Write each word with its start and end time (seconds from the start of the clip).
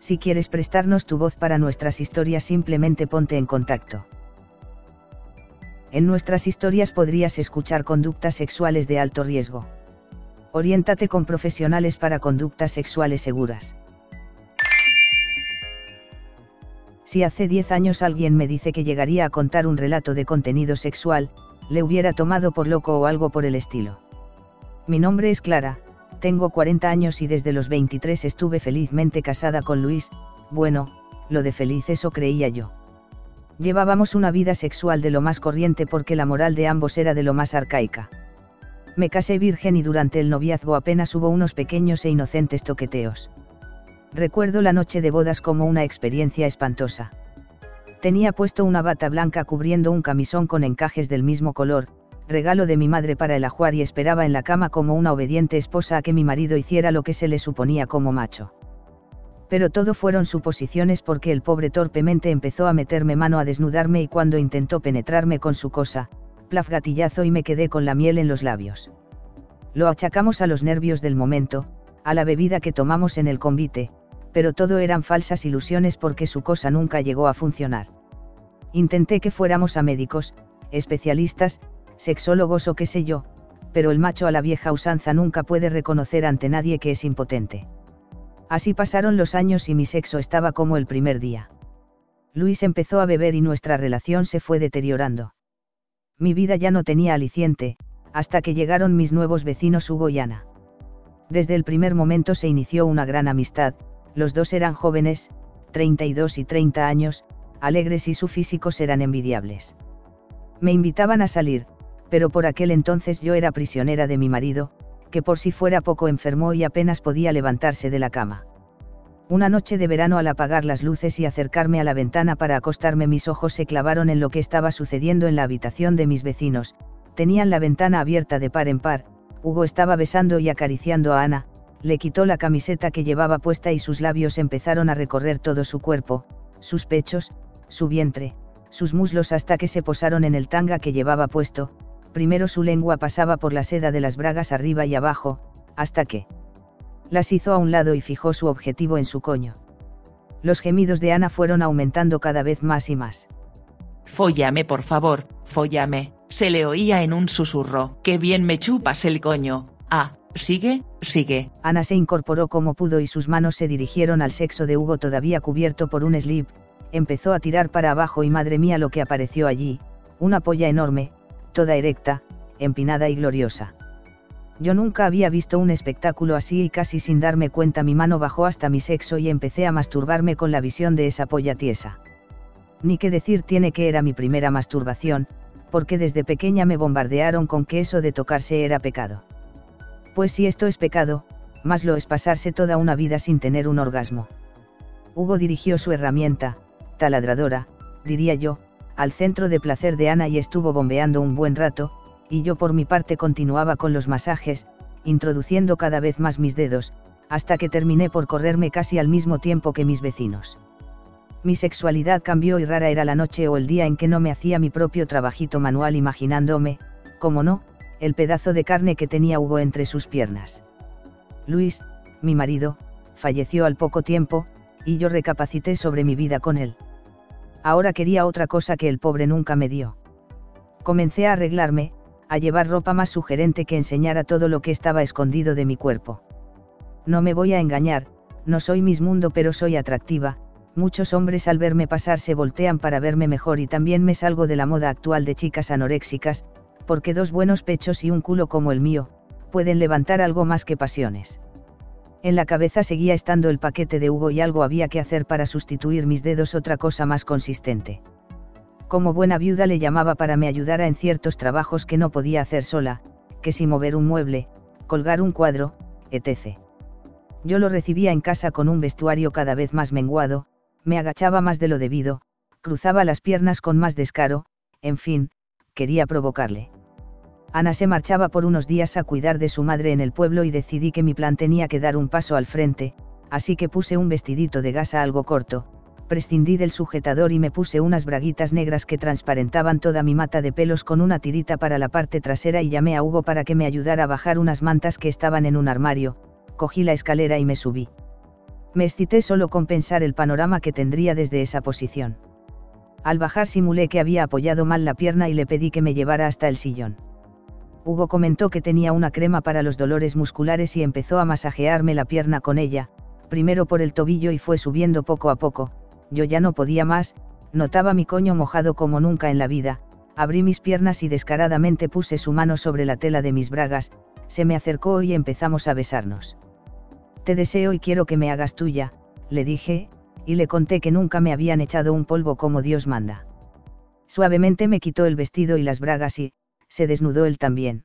Si 0.00 0.16
quieres 0.16 0.48
prestarnos 0.48 1.04
tu 1.04 1.18
voz 1.18 1.34
para 1.36 1.58
nuestras 1.58 2.00
historias 2.00 2.42
simplemente 2.42 3.06
ponte 3.06 3.36
en 3.36 3.46
contacto. 3.46 4.06
En 5.92 6.06
nuestras 6.06 6.46
historias 6.46 6.90
podrías 6.92 7.38
escuchar 7.38 7.84
conductas 7.84 8.34
sexuales 8.34 8.88
de 8.88 8.98
alto 8.98 9.24
riesgo. 9.24 9.66
Oriéntate 10.52 11.08
con 11.08 11.26
profesionales 11.26 11.98
para 11.98 12.18
conductas 12.18 12.72
sexuales 12.72 13.20
seguras. 13.20 13.74
Si 17.04 17.22
hace 17.22 17.48
10 17.48 17.72
años 17.72 18.02
alguien 18.02 18.36
me 18.36 18.46
dice 18.46 18.72
que 18.72 18.84
llegaría 18.84 19.26
a 19.26 19.30
contar 19.30 19.66
un 19.66 19.76
relato 19.76 20.14
de 20.14 20.24
contenido 20.24 20.76
sexual, 20.76 21.28
le 21.68 21.82
hubiera 21.82 22.12
tomado 22.12 22.52
por 22.52 22.68
loco 22.68 22.98
o 22.98 23.06
algo 23.06 23.30
por 23.30 23.44
el 23.44 23.54
estilo. 23.54 24.00
Mi 24.86 24.98
nombre 24.98 25.30
es 25.30 25.40
Clara, 25.40 25.80
tengo 26.20 26.50
40 26.50 26.88
años 26.88 27.20
y 27.22 27.26
desde 27.26 27.52
los 27.52 27.68
23 27.68 28.24
estuve 28.24 28.60
felizmente 28.60 29.22
casada 29.22 29.62
con 29.62 29.82
Luis, 29.82 30.10
bueno, 30.50 30.86
lo 31.28 31.42
de 31.42 31.52
feliz 31.52 31.90
eso 31.90 32.10
creía 32.10 32.48
yo. 32.48 32.70
Llevábamos 33.58 34.14
una 34.14 34.30
vida 34.30 34.54
sexual 34.54 35.02
de 35.02 35.10
lo 35.10 35.20
más 35.20 35.40
corriente 35.40 35.86
porque 35.86 36.16
la 36.16 36.26
moral 36.26 36.54
de 36.54 36.68
ambos 36.68 36.96
era 36.96 37.12
de 37.14 37.22
lo 37.22 37.34
más 37.34 37.54
arcaica. 37.54 38.08
Me 38.96 39.10
casé 39.10 39.38
virgen 39.38 39.76
y 39.76 39.82
durante 39.82 40.20
el 40.20 40.30
noviazgo 40.30 40.74
apenas 40.74 41.14
hubo 41.14 41.28
unos 41.28 41.54
pequeños 41.54 42.04
e 42.04 42.10
inocentes 42.10 42.62
toqueteos. 42.62 43.30
Recuerdo 44.12 44.62
la 44.62 44.72
noche 44.72 45.00
de 45.00 45.10
bodas 45.10 45.40
como 45.40 45.66
una 45.66 45.84
experiencia 45.84 46.46
espantosa. 46.46 47.12
Tenía 48.00 48.32
puesto 48.32 48.64
una 48.64 48.82
bata 48.82 49.08
blanca 49.08 49.44
cubriendo 49.44 49.92
un 49.92 50.02
camisón 50.02 50.46
con 50.46 50.64
encajes 50.64 51.08
del 51.08 51.22
mismo 51.22 51.52
color, 51.52 51.88
regalo 52.30 52.64
de 52.66 52.76
mi 52.78 52.88
madre 52.88 53.16
para 53.16 53.36
el 53.36 53.44
ajuar 53.44 53.74
y 53.74 53.82
esperaba 53.82 54.24
en 54.24 54.32
la 54.32 54.42
cama 54.42 54.70
como 54.70 54.94
una 54.94 55.12
obediente 55.12 55.58
esposa 55.58 55.98
a 55.98 56.02
que 56.02 56.12
mi 56.12 56.24
marido 56.24 56.56
hiciera 56.56 56.92
lo 56.92 57.02
que 57.02 57.12
se 57.12 57.28
le 57.28 57.38
suponía 57.38 57.86
como 57.86 58.12
macho. 58.12 58.54
Pero 59.48 59.68
todo 59.68 59.94
fueron 59.94 60.24
suposiciones 60.24 61.02
porque 61.02 61.32
el 61.32 61.42
pobre 61.42 61.70
torpemente 61.70 62.30
empezó 62.30 62.68
a 62.68 62.72
meterme 62.72 63.16
mano 63.16 63.38
a 63.38 63.44
desnudarme 63.44 64.00
y 64.00 64.08
cuando 64.08 64.38
intentó 64.38 64.80
penetrarme 64.80 65.40
con 65.40 65.54
su 65.54 65.70
cosa, 65.70 66.08
plaf 66.48 66.68
gatillazo 66.70 67.24
y 67.24 67.30
me 67.30 67.42
quedé 67.42 67.68
con 67.68 67.84
la 67.84 67.94
miel 67.94 68.16
en 68.18 68.28
los 68.28 68.42
labios. 68.42 68.94
Lo 69.74 69.88
achacamos 69.88 70.40
a 70.40 70.46
los 70.46 70.62
nervios 70.62 71.00
del 71.00 71.16
momento, 71.16 71.66
a 72.04 72.14
la 72.14 72.24
bebida 72.24 72.60
que 72.60 72.72
tomamos 72.72 73.18
en 73.18 73.26
el 73.26 73.38
convite, 73.38 73.90
pero 74.32 74.52
todo 74.52 74.78
eran 74.78 75.02
falsas 75.02 75.44
ilusiones 75.44 75.96
porque 75.96 76.26
su 76.26 76.42
cosa 76.42 76.70
nunca 76.70 77.00
llegó 77.00 77.26
a 77.26 77.34
funcionar. 77.34 77.86
Intenté 78.72 79.18
que 79.18 79.32
fuéramos 79.32 79.76
a 79.76 79.82
médicos, 79.82 80.32
especialistas, 80.70 81.60
sexólogos 82.00 82.66
o 82.66 82.74
qué 82.74 82.86
sé 82.86 83.04
yo, 83.04 83.24
pero 83.74 83.90
el 83.90 83.98
macho 83.98 84.26
a 84.26 84.30
la 84.30 84.40
vieja 84.40 84.72
usanza 84.72 85.12
nunca 85.12 85.42
puede 85.42 85.68
reconocer 85.68 86.24
ante 86.24 86.48
nadie 86.48 86.78
que 86.78 86.92
es 86.92 87.04
impotente. 87.04 87.68
Así 88.48 88.72
pasaron 88.72 89.18
los 89.18 89.34
años 89.34 89.68
y 89.68 89.74
mi 89.74 89.84
sexo 89.84 90.18
estaba 90.18 90.52
como 90.52 90.78
el 90.78 90.86
primer 90.86 91.20
día. 91.20 91.50
Luis 92.32 92.62
empezó 92.62 93.00
a 93.00 93.06
beber 93.06 93.34
y 93.34 93.42
nuestra 93.42 93.76
relación 93.76 94.24
se 94.24 94.40
fue 94.40 94.58
deteriorando. 94.58 95.34
Mi 96.18 96.32
vida 96.32 96.56
ya 96.56 96.70
no 96.70 96.84
tenía 96.84 97.12
aliciente, 97.12 97.76
hasta 98.14 98.40
que 98.40 98.54
llegaron 98.54 98.96
mis 98.96 99.12
nuevos 99.12 99.44
vecinos 99.44 99.90
Hugo 99.90 100.08
y 100.08 100.20
Ana. 100.20 100.46
Desde 101.28 101.54
el 101.54 101.64
primer 101.64 101.94
momento 101.94 102.34
se 102.34 102.48
inició 102.48 102.86
una 102.86 103.04
gran 103.04 103.28
amistad, 103.28 103.74
los 104.14 104.32
dos 104.32 104.54
eran 104.54 104.72
jóvenes, 104.72 105.30
32 105.72 106.38
y 106.38 106.44
30 106.44 106.88
años, 106.88 107.24
alegres 107.60 108.08
y 108.08 108.14
su 108.14 108.26
físicos 108.26 108.80
eran 108.80 109.02
envidiables. 109.02 109.76
Me 110.60 110.72
invitaban 110.72 111.22
a 111.22 111.28
salir, 111.28 111.66
pero 112.10 112.30
por 112.30 112.46
aquel 112.46 112.70
entonces 112.70 113.20
yo 113.20 113.34
era 113.34 113.52
prisionera 113.52 114.06
de 114.06 114.18
mi 114.18 114.28
marido, 114.28 114.70
que 115.10 115.22
por 115.22 115.38
si 115.38 115.52
fuera 115.52 115.80
poco 115.80 116.08
enfermó 116.08 116.52
y 116.54 116.64
apenas 116.64 117.00
podía 117.00 117.32
levantarse 117.32 117.90
de 117.90 117.98
la 117.98 118.10
cama. 118.10 118.44
Una 119.28 119.48
noche 119.48 119.78
de 119.78 119.86
verano 119.86 120.18
al 120.18 120.26
apagar 120.26 120.64
las 120.64 120.82
luces 120.82 121.20
y 121.20 121.26
acercarme 121.26 121.80
a 121.80 121.84
la 121.84 121.94
ventana 121.94 122.34
para 122.34 122.56
acostarme 122.56 123.06
mis 123.06 123.28
ojos 123.28 123.52
se 123.52 123.64
clavaron 123.64 124.10
en 124.10 124.18
lo 124.18 124.28
que 124.28 124.40
estaba 124.40 124.72
sucediendo 124.72 125.28
en 125.28 125.36
la 125.36 125.44
habitación 125.44 125.94
de 125.94 126.08
mis 126.08 126.24
vecinos, 126.24 126.74
tenían 127.14 127.48
la 127.48 127.60
ventana 127.60 128.00
abierta 128.00 128.40
de 128.40 128.50
par 128.50 128.66
en 128.66 128.80
par, 128.80 129.04
Hugo 129.42 129.62
estaba 129.64 129.94
besando 129.96 130.38
y 130.38 130.48
acariciando 130.48 131.14
a 131.14 131.22
Ana, 131.22 131.46
le 131.82 131.98
quitó 131.98 132.26
la 132.26 132.38
camiseta 132.38 132.90
que 132.90 133.04
llevaba 133.04 133.38
puesta 133.38 133.72
y 133.72 133.78
sus 133.78 134.00
labios 134.00 134.36
empezaron 134.36 134.90
a 134.90 134.94
recorrer 134.94 135.38
todo 135.38 135.64
su 135.64 135.78
cuerpo, 135.78 136.26
sus 136.60 136.84
pechos, 136.86 137.32
su 137.68 137.88
vientre, 137.88 138.34
sus 138.68 138.94
muslos 138.94 139.32
hasta 139.32 139.56
que 139.56 139.68
se 139.68 139.82
posaron 139.82 140.24
en 140.24 140.34
el 140.34 140.48
tanga 140.48 140.78
que 140.78 140.92
llevaba 140.92 141.28
puesto, 141.28 141.70
primero 142.12 142.48
su 142.48 142.62
lengua 142.62 142.96
pasaba 142.96 143.36
por 143.36 143.52
la 143.52 143.62
seda 143.62 143.92
de 143.92 144.00
las 144.00 144.16
bragas 144.16 144.52
arriba 144.52 144.86
y 144.86 144.94
abajo, 144.94 145.40
hasta 145.76 146.04
que 146.04 146.26
las 147.10 147.32
hizo 147.32 147.52
a 147.52 147.58
un 147.58 147.70
lado 147.70 147.94
y 147.94 148.00
fijó 148.00 148.32
su 148.32 148.46
objetivo 148.46 148.98
en 148.98 149.04
su 149.04 149.20
coño. 149.20 149.54
Los 150.42 150.60
gemidos 150.60 151.00
de 151.00 151.12
Ana 151.12 151.28
fueron 151.28 151.62
aumentando 151.62 152.20
cada 152.20 152.42
vez 152.42 152.62
más 152.62 152.88
y 152.88 152.96
más. 152.96 153.28
Fóllame 154.04 154.64
por 154.64 154.82
favor, 154.82 155.26
fóllame, 155.44 156.12
se 156.28 156.50
le 156.50 156.66
oía 156.66 157.02
en 157.02 157.12
un 157.12 157.28
susurro, 157.28 157.98
qué 158.02 158.18
bien 158.18 158.44
me 158.44 158.58
chupas 158.58 159.04
el 159.04 159.20
coño, 159.20 159.68
ah, 159.90 160.16
sigue, 160.34 160.82
sigue. 161.00 161.50
Ana 161.62 161.84
se 161.84 161.94
incorporó 161.94 162.48
como 162.48 162.74
pudo 162.74 163.00
y 163.00 163.06
sus 163.06 163.28
manos 163.28 163.56
se 163.56 163.68
dirigieron 163.68 164.22
al 164.22 164.30
sexo 164.30 164.66
de 164.66 164.76
Hugo 164.76 164.98
todavía 164.98 165.40
cubierto 165.40 165.88
por 165.88 166.04
un 166.04 166.20
slip, 166.20 166.48
empezó 166.92 167.32
a 167.32 167.40
tirar 167.40 167.70
para 167.70 167.90
abajo 167.90 168.24
y 168.24 168.30
madre 168.30 168.58
mía 168.58 168.78
lo 168.78 168.88
que 168.88 169.02
apareció 169.02 169.46
allí, 169.46 169.80
una 170.18 170.40
polla 170.40 170.68
enorme, 170.68 171.12
toda 171.50 171.74
erecta, 171.74 172.22
empinada 172.58 173.08
y 173.08 173.16
gloriosa. 173.16 173.74
Yo 174.60 174.74
nunca 174.74 175.06
había 175.06 175.30
visto 175.30 175.58
un 175.58 175.70
espectáculo 175.70 176.36
así 176.36 176.64
y 176.64 176.70
casi 176.70 177.00
sin 177.00 177.18
darme 177.18 177.48
cuenta 177.48 177.82
mi 177.82 177.94
mano 177.94 178.18
bajó 178.18 178.44
hasta 178.44 178.68
mi 178.68 178.80
sexo 178.80 179.16
y 179.16 179.30
empecé 179.30 179.66
a 179.66 179.72
masturbarme 179.72 180.36
con 180.36 180.50
la 180.50 180.60
visión 180.60 180.96
de 180.96 181.06
esa 181.06 181.24
polla 181.26 181.54
tiesa. 181.54 181.98
Ni 182.82 182.98
que 182.98 183.10
decir 183.10 183.42
tiene 183.42 183.72
que 183.72 183.88
era 183.88 184.02
mi 184.02 184.12
primera 184.12 184.50
masturbación, 184.50 185.28
porque 185.70 185.96
desde 185.96 186.24
pequeña 186.24 186.66
me 186.66 186.76
bombardearon 186.76 187.46
con 187.46 187.64
que 187.64 187.80
eso 187.80 188.02
de 188.02 188.12
tocarse 188.12 188.64
era 188.64 188.80
pecado. 188.80 189.22
Pues 190.14 190.32
si 190.32 190.46
esto 190.46 190.66
es 190.66 190.76
pecado, 190.76 191.24
más 191.64 191.84
lo 191.84 191.96
es 191.96 192.06
pasarse 192.06 192.52
toda 192.52 192.76
una 192.76 192.96
vida 192.96 193.18
sin 193.18 193.38
tener 193.40 193.68
un 193.68 193.78
orgasmo. 193.78 194.28
Hugo 195.14 195.38
dirigió 195.38 195.78
su 195.78 195.92
herramienta, 195.92 196.54
taladradora, 196.98 197.66
diría 198.04 198.34
yo, 198.34 198.58
al 199.00 199.12
centro 199.12 199.48
de 199.48 199.60
placer 199.60 199.96
de 199.96 200.10
Ana 200.10 200.28
y 200.28 200.36
estuvo 200.36 200.74
bombeando 200.74 201.22
un 201.22 201.34
buen 201.34 201.56
rato, 201.56 201.90
y 202.28 202.42
yo 202.42 202.54
por 202.54 202.74
mi 202.74 202.84
parte 202.84 203.16
continuaba 203.16 203.76
con 203.76 203.94
los 203.94 204.08
masajes, 204.08 204.66
introduciendo 205.04 205.78
cada 205.78 206.00
vez 206.00 206.20
más 206.20 206.38
mis 206.38 206.54
dedos, 206.54 206.92
hasta 207.30 207.56
que 207.56 207.70
terminé 207.70 208.10
por 208.10 208.26
correrme 208.26 208.70
casi 208.70 208.98
al 208.98 209.08
mismo 209.08 209.38
tiempo 209.38 209.72
que 209.72 209.86
mis 209.86 210.02
vecinos. 210.02 210.58
Mi 211.42 211.56
sexualidad 211.56 212.20
cambió 212.22 212.58
y 212.58 212.66
rara 212.66 212.90
era 212.90 213.06
la 213.06 213.14
noche 213.14 213.48
o 213.48 213.56
el 213.56 213.66
día 213.66 213.86
en 213.86 213.96
que 213.96 214.06
no 214.06 214.20
me 214.20 214.30
hacía 214.30 214.58
mi 214.58 214.68
propio 214.68 215.06
trabajito 215.06 215.60
manual 215.60 215.96
imaginándome, 215.96 216.78
como 217.18 217.42
no, 217.42 217.62
el 218.00 218.12
pedazo 218.12 218.52
de 218.52 218.64
carne 218.64 218.96
que 218.96 219.06
tenía 219.06 219.40
Hugo 219.40 219.60
entre 219.60 219.86
sus 219.86 220.08
piernas. 220.08 220.62
Luis, 221.46 221.80
mi 222.20 222.34
marido, 222.34 222.76
falleció 223.16 223.64
al 223.64 223.76
poco 223.76 224.02
tiempo, 224.02 224.44
y 224.84 224.98
yo 224.98 225.08
recapacité 225.08 225.74
sobre 225.76 226.04
mi 226.04 226.16
vida 226.16 226.38
con 226.38 226.58
él. 226.58 226.76
Ahora 227.62 227.92
quería 227.92 228.26
otra 228.26 228.46
cosa 228.46 228.76
que 228.76 228.88
el 228.88 228.98
pobre 228.98 229.26
nunca 229.26 229.56
me 229.56 229.68
dio. 229.68 229.96
Comencé 230.82 231.26
a 231.26 231.32
arreglarme, 231.32 231.92
a 232.28 232.38
llevar 232.38 232.68
ropa 232.68 232.94
más 232.94 233.10
sugerente 233.10 233.64
que 233.64 233.76
enseñara 233.76 234.24
todo 234.24 234.48
lo 234.48 234.60
que 234.60 234.70
estaba 234.70 235.02
escondido 235.02 235.54
de 235.54 235.66
mi 235.66 235.76
cuerpo. 235.76 236.22
No 237.04 237.22
me 237.22 237.34
voy 237.34 237.52
a 237.52 237.60
engañar, 237.60 238.06
no 238.46 238.60
soy 238.60 238.82
mis 238.82 239.00
mundo 239.00 239.30
pero 239.30 239.52
soy 239.52 239.76
atractiva, 239.76 240.38
muchos 240.74 241.12
hombres 241.12 241.48
al 241.48 241.58
verme 241.58 241.86
pasar 241.86 242.18
se 242.18 242.34
voltean 242.34 242.78
para 242.78 243.00
verme 243.00 243.28
mejor 243.28 243.60
y 243.60 243.66
también 243.66 244.04
me 244.04 244.14
salgo 244.14 244.46
de 244.46 244.56
la 244.56 244.66
moda 244.66 244.88
actual 244.88 245.24
de 245.24 245.34
chicas 245.34 245.70
anoréxicas, 245.70 246.46
porque 246.86 247.14
dos 247.14 247.30
buenos 247.32 247.62
pechos 247.62 248.04
y 248.04 248.10
un 248.10 248.20
culo 248.20 248.46
como 248.46 248.72
el 248.72 248.80
mío, 248.80 249.04
pueden 249.50 249.78
levantar 249.78 250.22
algo 250.22 250.44
más 250.44 250.64
que 250.64 250.76
pasiones. 250.76 251.40
En 252.22 252.36
la 252.36 252.44
cabeza 252.44 252.82
seguía 252.82 253.14
estando 253.14 253.48
el 253.48 253.58
paquete 253.58 253.98
de 253.98 254.10
Hugo 254.10 254.30
y 254.30 254.42
algo 254.42 254.62
había 254.62 254.88
que 254.88 255.00
hacer 255.00 255.24
para 255.24 255.46
sustituir 255.46 256.06
mis 256.06 256.22
dedos 256.22 256.54
otra 256.54 256.76
cosa 256.76 257.06
más 257.06 257.24
consistente. 257.24 258.02
Como 258.88 259.14
buena 259.14 259.38
viuda 259.38 259.66
le 259.66 259.78
llamaba 259.78 260.16
para 260.16 260.36
me 260.36 260.46
ayudara 260.46 260.86
en 260.86 260.96
ciertos 260.96 261.38
trabajos 261.38 261.86
que 261.86 261.96
no 261.96 262.10
podía 262.10 262.42
hacer 262.42 262.64
sola, 262.64 263.00
que 263.40 263.52
si 263.52 263.66
mover 263.66 263.96
un 263.96 264.04
mueble, 264.04 264.48
colgar 264.86 265.22
un 265.22 265.32
cuadro, 265.32 265.74
etc. 266.10 266.58
Yo 267.42 267.58
lo 267.58 267.70
recibía 267.70 268.12
en 268.12 268.20
casa 268.20 268.50
con 268.50 268.68
un 268.68 268.80
vestuario 268.80 269.32
cada 269.32 269.54
vez 269.54 269.72
más 269.72 269.92
menguado, 269.92 270.46
me 270.84 270.98
agachaba 270.98 271.40
más 271.40 271.58
de 271.58 271.68
lo 271.68 271.78
debido, 271.78 272.20
cruzaba 272.60 273.04
las 273.04 273.22
piernas 273.22 273.62
con 273.62 273.78
más 273.78 273.96
descaro, 273.96 274.44
en 274.82 274.98
fin, 274.98 275.30
quería 275.72 276.06
provocarle. 276.06 276.70
Ana 277.52 277.74
se 277.74 277.88
marchaba 277.88 278.28
por 278.28 278.44
unos 278.44 278.68
días 278.68 278.96
a 278.96 279.02
cuidar 279.02 279.38
de 279.40 279.48
su 279.48 279.64
madre 279.64 279.90
en 279.90 280.00
el 280.00 280.12
pueblo 280.12 280.44
y 280.44 280.52
decidí 280.52 280.92
que 280.92 281.02
mi 281.02 281.14
plan 281.14 281.36
tenía 281.36 281.66
que 281.66 281.80
dar 281.80 281.96
un 281.96 282.08
paso 282.08 282.36
al 282.36 282.46
frente, 282.46 282.94
así 283.28 283.56
que 283.56 283.68
puse 283.68 283.96
un 283.96 284.08
vestidito 284.08 284.62
de 284.62 284.70
gasa 284.70 285.02
algo 285.02 285.24
corto, 285.24 285.66
prescindí 286.06 286.56
del 286.56 286.70
sujetador 286.70 287.32
y 287.32 287.40
me 287.40 287.50
puse 287.50 287.80
unas 287.80 288.04
braguitas 288.04 288.52
negras 288.52 288.86
que 288.86 288.98
transparentaban 288.98 289.80
toda 289.80 290.04
mi 290.04 290.14
mata 290.14 290.42
de 290.42 290.52
pelos 290.52 290.84
con 290.84 291.00
una 291.00 291.18
tirita 291.18 291.56
para 291.56 291.78
la 291.78 291.88
parte 291.88 292.20
trasera 292.20 292.62
y 292.62 292.68
llamé 292.68 292.96
a 292.96 293.02
Hugo 293.02 293.22
para 293.22 293.42
que 293.42 293.56
me 293.56 293.66
ayudara 293.66 294.04
a 294.04 294.06
bajar 294.06 294.38
unas 294.38 294.62
mantas 294.62 294.96
que 294.96 295.08
estaban 295.08 295.44
en 295.44 295.56
un 295.56 295.66
armario, 295.66 296.16
cogí 296.56 296.84
la 296.84 296.92
escalera 296.92 297.38
y 297.38 297.44
me 297.44 297.56
subí. 297.56 297.88
Me 298.74 298.84
excité 298.84 299.22
solo 299.22 299.48
con 299.48 299.66
pensar 299.66 300.04
el 300.04 300.14
panorama 300.14 300.60
que 300.60 300.72
tendría 300.72 301.16
desde 301.16 301.42
esa 301.42 301.62
posición. 301.62 302.16
Al 303.02 303.18
bajar 303.18 303.48
simulé 303.48 303.88
que 303.88 303.98
había 303.98 304.22
apoyado 304.22 304.64
mal 304.64 304.84
la 304.84 304.94
pierna 304.94 305.28
y 305.28 305.34
le 305.34 305.46
pedí 305.46 305.72
que 305.72 305.82
me 305.82 305.94
llevara 305.94 306.28
hasta 306.28 306.46
el 306.46 306.56
sillón. 306.56 307.09
Hugo 307.84 308.08
comentó 308.08 308.50
que 308.50 308.60
tenía 308.60 308.92
una 308.92 309.10
crema 309.10 309.40
para 309.40 309.62
los 309.62 309.78
dolores 309.78 310.14
musculares 310.14 310.76
y 310.76 310.82
empezó 310.82 311.18
a 311.18 311.24
masajearme 311.24 311.94
la 311.94 312.04
pierna 312.04 312.40
con 312.40 312.58
ella, 312.58 312.90
primero 313.30 313.66
por 313.66 313.80
el 313.80 313.94
tobillo 313.94 314.30
y 314.32 314.38
fue 314.38 314.58
subiendo 314.58 315.02
poco 315.02 315.30
a 315.30 315.36
poco, 315.36 315.70
yo 316.10 316.24
ya 316.24 316.40
no 316.40 316.52
podía 316.52 316.84
más, 316.84 317.14
notaba 317.52 317.94
mi 317.94 318.04
coño 318.04 318.34
mojado 318.34 318.74
como 318.74 319.00
nunca 319.00 319.30
en 319.30 319.38
la 319.38 319.46
vida, 319.46 319.80
abrí 320.14 320.42
mis 320.42 320.60
piernas 320.60 321.02
y 321.02 321.08
descaradamente 321.08 321.88
puse 321.88 322.18
su 322.18 322.32
mano 322.32 322.56
sobre 322.56 322.84
la 322.84 322.96
tela 322.96 323.22
de 323.22 323.32
mis 323.32 323.48
bragas, 323.48 323.90
se 324.26 324.44
me 324.44 324.56
acercó 324.56 325.00
y 325.02 325.14
empezamos 325.14 325.66
a 325.66 325.74
besarnos. 325.74 326.36
Te 327.24 327.34
deseo 327.34 327.72
y 327.72 327.78
quiero 327.78 328.04
que 328.04 328.16
me 328.16 328.30
hagas 328.30 328.54
tuya, 328.54 328.90
le 329.30 329.44
dije, 329.44 329.88
y 330.26 330.34
le 330.34 330.46
conté 330.46 330.80
que 330.80 330.90
nunca 330.90 331.20
me 331.20 331.32
habían 331.32 331.60
echado 331.60 331.94
un 331.94 332.04
polvo 332.04 332.36
como 332.36 332.60
Dios 332.60 332.86
manda. 332.86 333.26
Suavemente 334.06 334.68
me 334.68 334.80
quitó 334.80 335.06
el 335.06 335.16
vestido 335.16 335.56
y 335.56 335.62
las 335.62 335.80
bragas 335.80 336.18
y, 336.18 336.32
se 336.70 336.86
desnudó 336.86 337.26
él 337.26 337.36
también. 337.36 337.84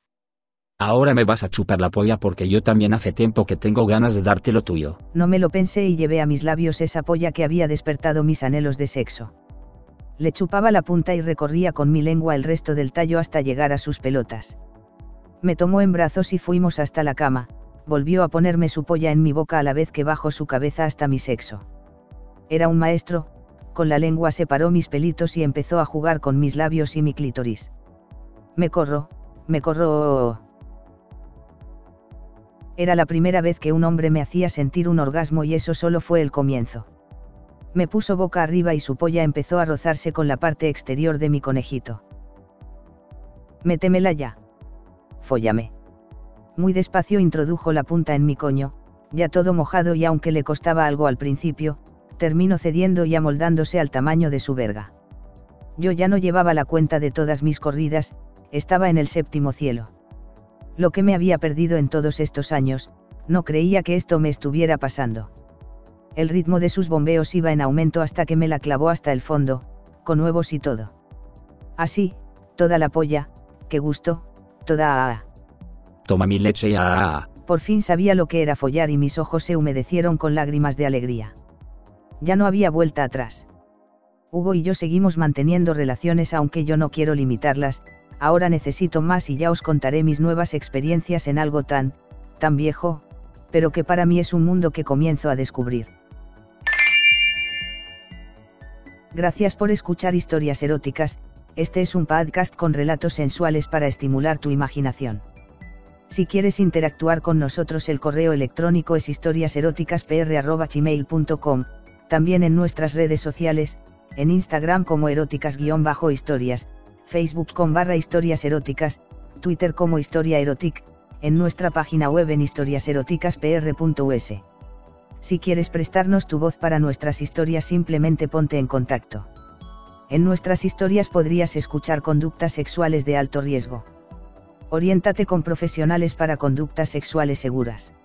Ahora 0.77 1.13
me 1.13 1.23
vas 1.23 1.43
a 1.43 1.49
chupar 1.49 1.81
la 1.81 1.89
polla 1.89 2.17
porque 2.17 2.47
yo 2.47 2.61
también 2.61 2.93
hace 2.93 3.11
tiempo 3.11 3.45
que 3.45 3.55
tengo 3.55 3.85
ganas 3.85 4.13
de 4.13 4.21
darte 4.21 4.51
lo 4.51 4.61
tuyo. 4.61 4.99
No 5.13 5.27
me 5.27 5.39
lo 5.39 5.49
pensé 5.49 5.85
y 5.85 5.95
llevé 5.95 6.21
a 6.21 6.25
mis 6.25 6.43
labios 6.43 6.81
esa 6.81 7.01
polla 7.01 7.31
que 7.31 7.43
había 7.43 7.67
despertado 7.67 8.23
mis 8.23 8.43
anhelos 8.43 8.77
de 8.77 8.87
sexo. 8.87 9.33
Le 10.17 10.31
chupaba 10.31 10.71
la 10.71 10.81
punta 10.81 11.15
y 11.15 11.21
recorría 11.21 11.71
con 11.71 11.91
mi 11.91 12.01
lengua 12.01 12.35
el 12.35 12.43
resto 12.43 12.75
del 12.75 12.93
tallo 12.93 13.19
hasta 13.19 13.41
llegar 13.41 13.73
a 13.73 13.77
sus 13.77 13.99
pelotas. 13.99 14.57
Me 15.41 15.55
tomó 15.55 15.81
en 15.81 15.91
brazos 15.91 16.33
y 16.33 16.37
fuimos 16.37 16.79
hasta 16.79 17.03
la 17.03 17.15
cama, 17.15 17.47
volvió 17.87 18.23
a 18.23 18.27
ponerme 18.27 18.69
su 18.69 18.83
polla 18.83 19.11
en 19.11 19.21
mi 19.21 19.31
boca 19.31 19.59
a 19.59 19.63
la 19.63 19.73
vez 19.73 19.91
que 19.91 20.03
bajó 20.03 20.29
su 20.31 20.45
cabeza 20.45 20.85
hasta 20.85 21.07
mi 21.07 21.19
sexo. 21.19 21.65
Era 22.49 22.67
un 22.67 22.77
maestro, 22.77 23.27
con 23.73 23.89
la 23.89 23.99
lengua 23.99 24.31
separó 24.31 24.71
mis 24.71 24.89
pelitos 24.89 25.37
y 25.37 25.43
empezó 25.43 25.79
a 25.79 25.85
jugar 25.85 26.19
con 26.19 26.39
mis 26.39 26.55
labios 26.55 26.95
y 26.95 27.01
mi 27.01 27.13
clítoris. 27.13 27.71
Me 28.55 28.69
corro, 28.69 29.09
me 29.47 29.61
corro. 29.61 30.39
Era 32.77 32.95
la 32.95 33.05
primera 33.05 33.41
vez 33.41 33.59
que 33.59 33.73
un 33.73 33.83
hombre 33.83 34.09
me 34.09 34.21
hacía 34.21 34.49
sentir 34.49 34.89
un 34.89 34.99
orgasmo 34.99 35.43
y 35.43 35.53
eso 35.53 35.73
solo 35.73 36.01
fue 36.01 36.21
el 36.21 36.31
comienzo. 36.31 36.87
Me 37.73 37.87
puso 37.87 38.15
boca 38.15 38.43
arriba 38.43 38.73
y 38.73 38.79
su 38.79 38.95
polla 38.95 39.23
empezó 39.23 39.59
a 39.59 39.65
rozarse 39.65 40.13
con 40.13 40.27
la 40.27 40.37
parte 40.37 40.69
exterior 40.69 41.17
de 41.17 41.29
mi 41.29 41.41
conejito. 41.41 42.03
Métemela 43.63 44.13
ya. 44.13 44.37
Fóllame. 45.21 45.73
Muy 46.55 46.71
despacio 46.71 47.19
introdujo 47.19 47.73
la 47.73 47.83
punta 47.83 48.15
en 48.15 48.25
mi 48.25 48.37
coño, 48.37 48.73
ya 49.11 49.27
todo 49.27 49.53
mojado 49.53 49.95
y 49.95 50.05
aunque 50.05 50.31
le 50.31 50.43
costaba 50.43 50.85
algo 50.85 51.07
al 51.07 51.17
principio, 51.17 51.77
terminó 52.17 52.57
cediendo 52.57 53.03
y 53.03 53.15
amoldándose 53.15 53.79
al 53.79 53.91
tamaño 53.91 54.29
de 54.29 54.39
su 54.39 54.55
verga. 54.55 54.93
Yo 55.77 55.91
ya 55.91 56.07
no 56.07 56.17
llevaba 56.17 56.53
la 56.53 56.63
cuenta 56.63 56.99
de 56.99 57.11
todas 57.11 57.43
mis 57.43 57.59
corridas, 57.59 58.15
estaba 58.55 58.89
en 58.89 58.97
el 58.97 59.07
séptimo 59.07 59.51
cielo 59.51 59.85
lo 60.77 60.91
que 60.91 61.03
me 61.03 61.15
había 61.15 61.37
perdido 61.37 61.77
en 61.77 61.87
todos 61.87 62.19
estos 62.19 62.51
años, 62.51 62.93
no 63.27 63.43
creía 63.43 63.83
que 63.83 63.95
esto 63.95 64.19
me 64.19 64.29
estuviera 64.29 64.77
pasando. 64.77 65.31
El 66.15 66.29
ritmo 66.29 66.59
de 66.59 66.69
sus 66.69 66.89
bombeos 66.89 67.33
iba 67.35 67.51
en 67.51 67.61
aumento 67.61 68.01
hasta 68.01 68.25
que 68.25 68.35
me 68.35 68.47
la 68.47 68.59
clavó 68.59 68.89
hasta 68.89 69.11
el 69.11 69.21
fondo, 69.21 69.63
con 70.03 70.19
huevos 70.19 70.53
y 70.53 70.59
todo. 70.59 70.93
Así, 71.77 72.13
toda 72.55 72.77
la 72.77 72.89
polla, 72.89 73.29
qué 73.69 73.79
gusto, 73.79 74.23
toda... 74.65 75.25
Toma 76.05 76.27
mi 76.27 76.39
leche 76.39 76.71
ya. 76.71 77.29
Por 77.47 77.59
fin 77.59 77.81
sabía 77.81 78.15
lo 78.15 78.27
que 78.27 78.41
era 78.41 78.55
follar 78.55 78.89
y 78.89 78.97
mis 78.97 79.17
ojos 79.17 79.43
se 79.43 79.55
humedecieron 79.55 80.17
con 80.17 80.35
lágrimas 80.35 80.77
de 80.77 80.85
alegría. 80.85 81.33
Ya 82.21 82.35
no 82.35 82.45
había 82.45 82.69
vuelta 82.69 83.03
atrás. 83.03 83.47
Hugo 84.31 84.53
y 84.53 84.61
yo 84.61 84.73
seguimos 84.73 85.17
manteniendo 85.17 85.73
relaciones 85.73 86.33
aunque 86.33 86.65
yo 86.65 86.77
no 86.77 86.89
quiero 86.89 87.15
limitarlas, 87.15 87.81
ahora 88.19 88.49
necesito 88.49 89.01
más 89.01 89.29
y 89.29 89.37
ya 89.37 89.51
os 89.51 89.61
contaré 89.61 90.03
mis 90.03 90.19
nuevas 90.19 90.53
experiencias 90.53 91.27
en 91.27 91.39
algo 91.39 91.63
tan, 91.63 91.93
tan 92.39 92.57
viejo, 92.57 93.01
pero 93.51 93.71
que 93.71 93.83
para 93.83 94.05
mí 94.05 94.19
es 94.19 94.33
un 94.33 94.45
mundo 94.45 94.71
que 94.71 94.83
comienzo 94.83 95.29
a 95.29 95.35
descubrir. 95.35 95.87
Gracias 99.13 99.55
por 99.55 99.71
escuchar 99.71 100.13
historias 100.13 100.61
eróticas, 100.61 101.19
este 101.55 101.79
es 101.79 101.95
un 101.95 102.05
podcast 102.05 102.53
con 102.53 102.73
relatos 102.73 103.13
sensuales 103.13 103.69
para 103.69 103.87
estimular 103.87 104.39
tu 104.39 104.51
imaginación. 104.51 105.21
Si 106.09 106.25
quieres 106.25 106.59
interactuar 106.59 107.21
con 107.21 107.39
nosotros 107.39 107.87
el 107.87 108.01
correo 108.01 108.33
electrónico 108.33 108.97
es 108.97 109.07
historiaseroticaspr.gmail.com, 109.07 111.63
también 112.09 112.43
en 112.43 112.55
nuestras 112.55 112.93
redes 112.93 113.21
sociales, 113.21 113.77
en 114.17 114.31
Instagram 114.31 114.83
como 114.83 115.07
eróticas-historias, 115.09 116.67
Facebook 117.05 117.53
con 117.53 117.73
barra 117.73 117.95
historias 117.95 118.43
eróticas, 118.45 119.01
Twitter 119.41 119.73
como 119.73 119.99
historia 119.99 120.39
erotic, 120.39 120.83
en 121.21 121.35
nuestra 121.35 121.71
página 121.71 122.09
web 122.09 122.29
en 122.29 122.41
historiaseroticaspr.us. 122.41 124.33
Si 125.19 125.39
quieres 125.39 125.69
prestarnos 125.69 126.27
tu 126.27 126.39
voz 126.39 126.55
para 126.57 126.79
nuestras 126.79 127.21
historias 127.21 127.65
simplemente 127.65 128.27
ponte 128.27 128.57
en 128.57 128.67
contacto. 128.67 129.27
En 130.09 130.23
nuestras 130.23 130.65
historias 130.65 131.09
podrías 131.09 131.55
escuchar 131.55 132.01
conductas 132.03 132.53
sexuales 132.53 133.05
de 133.05 133.17
alto 133.17 133.41
riesgo. 133.41 133.83
Oriéntate 134.69 135.25
con 135.25 135.41
profesionales 135.41 136.13
para 136.13 136.37
conductas 136.37 136.89
sexuales 136.89 137.39
seguras. 137.39 137.95